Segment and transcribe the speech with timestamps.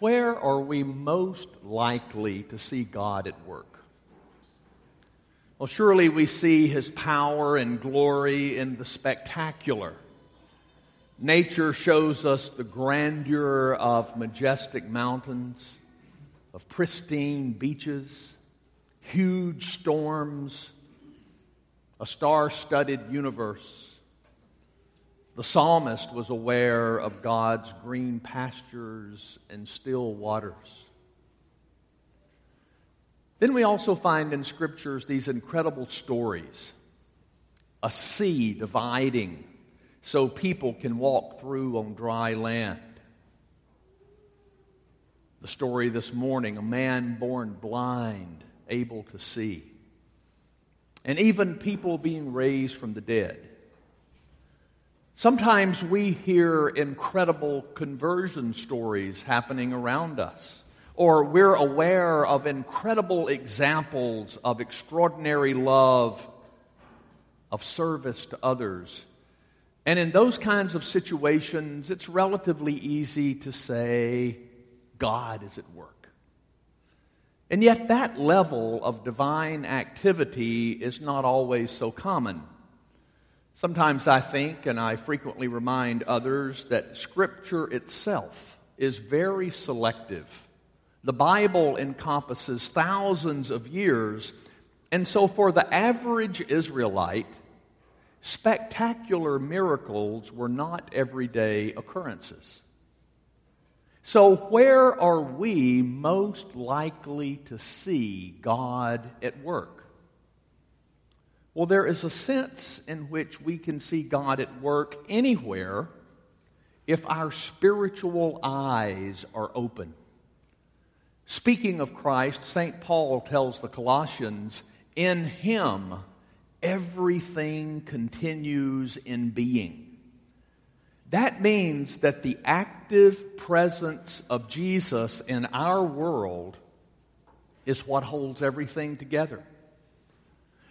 [0.00, 3.66] Where are we most likely to see God at work?
[5.58, 9.94] Well, surely we see his power and glory in the spectacular.
[11.18, 15.76] Nature shows us the grandeur of majestic mountains,
[16.52, 18.34] of pristine beaches,
[19.00, 20.70] huge storms,
[22.00, 23.93] a star studded universe.
[25.36, 30.84] The psalmist was aware of God's green pastures and still waters.
[33.40, 36.72] Then we also find in scriptures these incredible stories
[37.82, 39.44] a sea dividing
[40.02, 42.80] so people can walk through on dry land.
[45.42, 49.64] The story this morning a man born blind, able to see.
[51.04, 53.50] And even people being raised from the dead.
[55.16, 60.62] Sometimes we hear incredible conversion stories happening around us,
[60.96, 66.28] or we're aware of incredible examples of extraordinary love,
[67.52, 69.04] of service to others.
[69.86, 74.38] And in those kinds of situations, it's relatively easy to say,
[74.98, 76.08] God is at work.
[77.50, 82.42] And yet, that level of divine activity is not always so common.
[83.56, 90.48] Sometimes I think, and I frequently remind others, that Scripture itself is very selective.
[91.04, 94.32] The Bible encompasses thousands of years,
[94.90, 97.26] and so for the average Israelite,
[98.22, 102.60] spectacular miracles were not everyday occurrences.
[104.02, 109.83] So, where are we most likely to see God at work?
[111.54, 115.88] Well, there is a sense in which we can see God at work anywhere
[116.86, 119.94] if our spiritual eyes are open.
[121.26, 122.80] Speaking of Christ, St.
[122.80, 124.62] Paul tells the Colossians,
[124.96, 125.94] in him
[126.62, 129.96] everything continues in being.
[131.10, 136.58] That means that the active presence of Jesus in our world
[137.64, 139.42] is what holds everything together.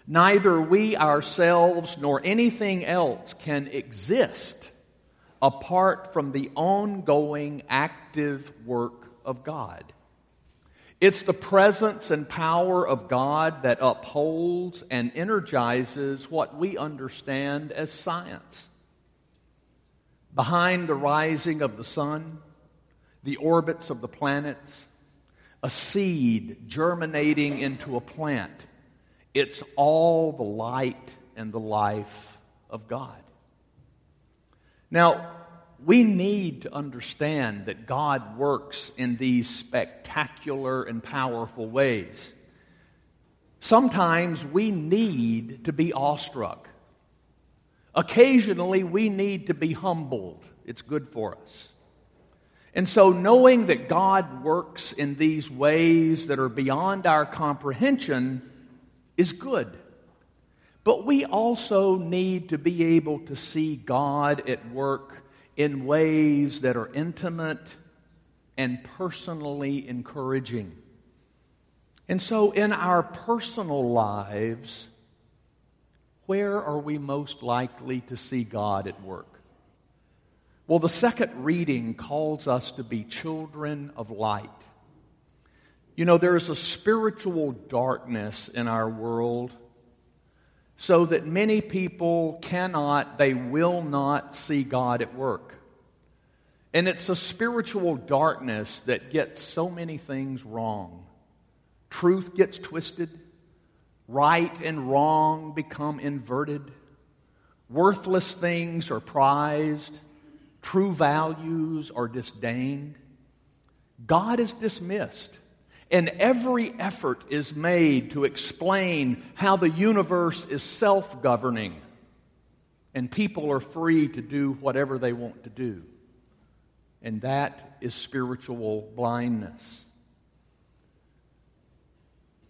[0.07, 4.71] Neither we ourselves nor anything else can exist
[5.41, 9.83] apart from the ongoing active work of God.
[10.99, 17.91] It's the presence and power of God that upholds and energizes what we understand as
[17.91, 18.67] science.
[20.33, 22.39] Behind the rising of the sun,
[23.23, 24.85] the orbits of the planets,
[25.61, 28.67] a seed germinating into a plant
[29.33, 32.37] it's all the light and the life
[32.69, 33.21] of God.
[34.91, 35.27] Now,
[35.83, 42.31] we need to understand that God works in these spectacular and powerful ways.
[43.59, 46.67] Sometimes we need to be awestruck.
[47.95, 50.45] Occasionally, we need to be humbled.
[50.65, 51.69] It's good for us.
[52.75, 58.41] And so, knowing that God works in these ways that are beyond our comprehension
[59.17, 59.77] is good.
[60.83, 65.23] But we also need to be able to see God at work
[65.55, 67.75] in ways that are intimate
[68.57, 70.75] and personally encouraging.
[72.09, 74.87] And so, in our personal lives,
[76.25, 79.39] where are we most likely to see God at work?
[80.67, 84.49] Well, the second reading calls us to be children of light.
[85.95, 89.51] You know, there is a spiritual darkness in our world
[90.77, 95.53] so that many people cannot, they will not see God at work.
[96.73, 101.05] And it's a spiritual darkness that gets so many things wrong.
[101.91, 103.09] Truth gets twisted,
[104.07, 106.71] right and wrong become inverted,
[107.69, 109.99] worthless things are prized,
[110.63, 112.95] true values are disdained.
[114.07, 115.37] God is dismissed.
[115.91, 121.79] And every effort is made to explain how the universe is self governing
[122.95, 125.83] and people are free to do whatever they want to do.
[127.01, 129.83] And that is spiritual blindness.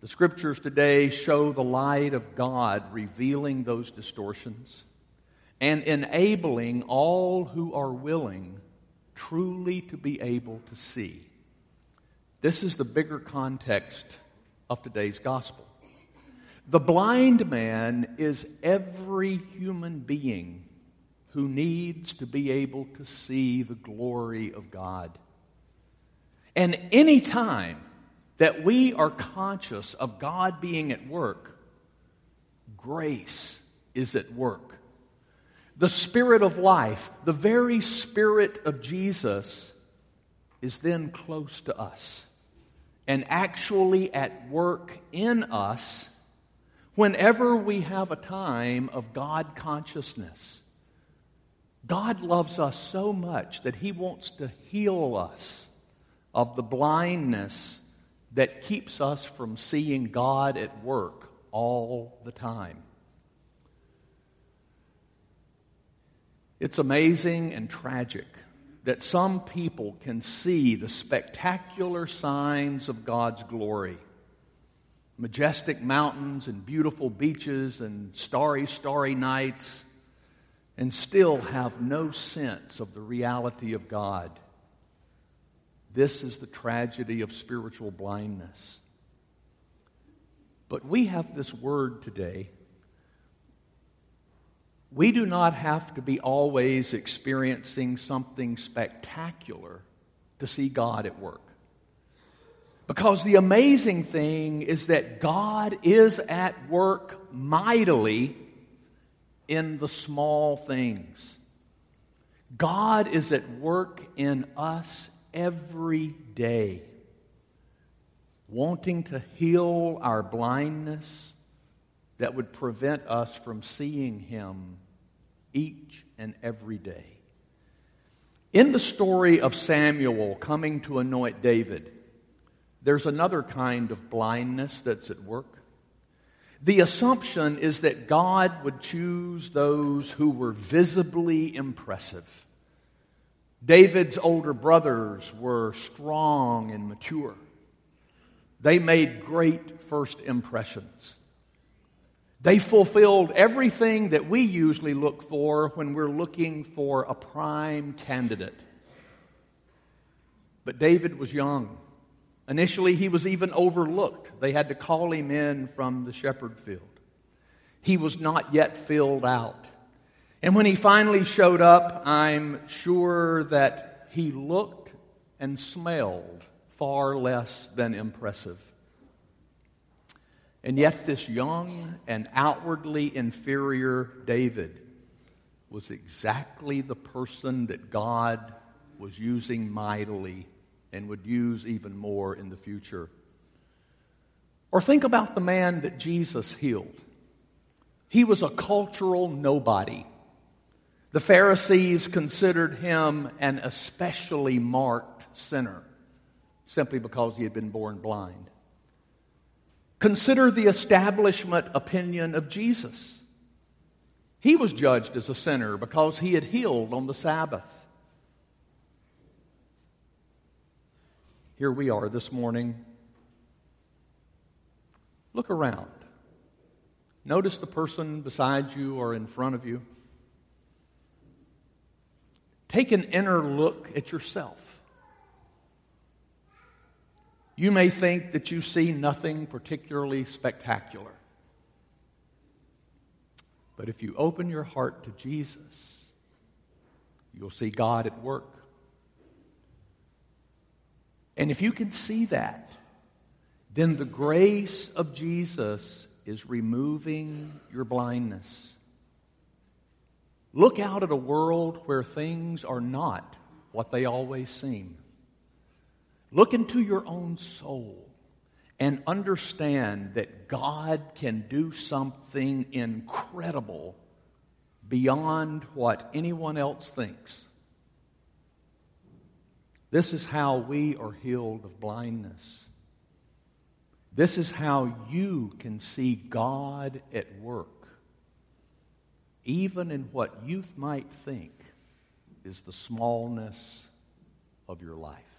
[0.01, 4.83] The scriptures today show the light of God revealing those distortions
[5.61, 8.59] and enabling all who are willing
[9.15, 11.21] truly to be able to see.
[12.43, 14.19] This is the bigger context
[14.69, 15.65] of today's gospel.
[16.67, 20.65] The blind man is every human being
[21.29, 25.17] who needs to be able to see the glory of God.
[26.53, 27.81] And any time
[28.35, 31.57] that we are conscious of God being at work,
[32.75, 33.61] grace
[33.93, 34.79] is at work.
[35.77, 39.71] The Spirit of life, the very Spirit of Jesus,
[40.61, 42.25] is then close to us
[43.07, 46.07] and actually at work in us
[46.95, 50.61] whenever we have a time of God consciousness.
[51.85, 55.65] God loves us so much that He wants to heal us
[56.33, 57.79] of the blindness
[58.33, 62.77] that keeps us from seeing God at work all the time.
[66.59, 68.25] It's amazing and tragic
[68.83, 73.97] that some people can see the spectacular signs of God's glory
[75.17, 79.83] majestic mountains and beautiful beaches and starry, starry nights
[80.77, 84.31] and still have no sense of the reality of God.
[85.93, 88.79] This is the tragedy of spiritual blindness.
[90.67, 92.49] But we have this word today.
[94.95, 99.81] We do not have to be always experiencing something spectacular
[100.39, 101.41] to see God at work.
[102.85, 108.35] Because the amazing thing is that God is at work mightily
[109.47, 111.37] in the small things.
[112.55, 116.83] God is at work in us every day,
[118.47, 121.33] wanting to heal our blindness
[122.19, 124.77] that would prevent us from seeing Him
[125.53, 127.05] each and every day.
[128.51, 131.91] In the story of Samuel coming to anoint David,
[132.83, 135.59] there's another kind of blindness that's at work.
[136.61, 142.45] The assumption is that God would choose those who were visibly impressive.
[143.65, 147.35] David's older brothers were strong and mature.
[148.61, 151.15] They made great first impressions.
[152.43, 158.59] They fulfilled everything that we usually look for when we're looking for a prime candidate.
[160.65, 161.77] But David was young.
[162.49, 164.41] Initially, he was even overlooked.
[164.41, 166.81] They had to call him in from the shepherd field.
[167.81, 169.65] He was not yet filled out.
[170.41, 174.91] And when he finally showed up, I'm sure that he looked
[175.39, 178.72] and smelled far less than impressive.
[180.63, 184.79] And yet, this young and outwardly inferior David
[185.69, 188.53] was exactly the person that God
[188.97, 190.45] was using mightily
[190.93, 193.09] and would use even more in the future.
[194.71, 196.95] Or think about the man that Jesus healed.
[198.07, 200.05] He was a cultural nobody.
[201.11, 205.83] The Pharisees considered him an especially marked sinner
[206.65, 208.49] simply because he had been born blind.
[210.03, 213.17] Consider the establishment opinion of Jesus.
[214.41, 217.65] He was judged as a sinner because he had healed on the Sabbath.
[221.57, 222.83] Here we are this morning.
[225.33, 225.87] Look around.
[227.23, 229.81] Notice the person beside you or in front of you.
[232.67, 234.81] Take an inner look at yourself.
[237.55, 241.11] You may think that you see nothing particularly spectacular.
[243.77, 246.05] But if you open your heart to Jesus,
[247.33, 248.49] you'll see God at work.
[251.35, 252.71] And if you can see that,
[253.73, 258.71] then the grace of Jesus is removing your blindness.
[260.53, 263.35] Look out at a world where things are not
[263.71, 264.97] what they always seem.
[266.33, 268.09] Look into your own soul
[268.79, 273.95] and understand that God can do something incredible
[274.89, 277.45] beyond what anyone else thinks.
[279.91, 282.65] This is how we are healed of blindness.
[284.11, 287.87] This is how you can see God at work,
[289.45, 291.53] even in what youth might think
[292.43, 293.81] is the smallness
[294.67, 295.32] of your life.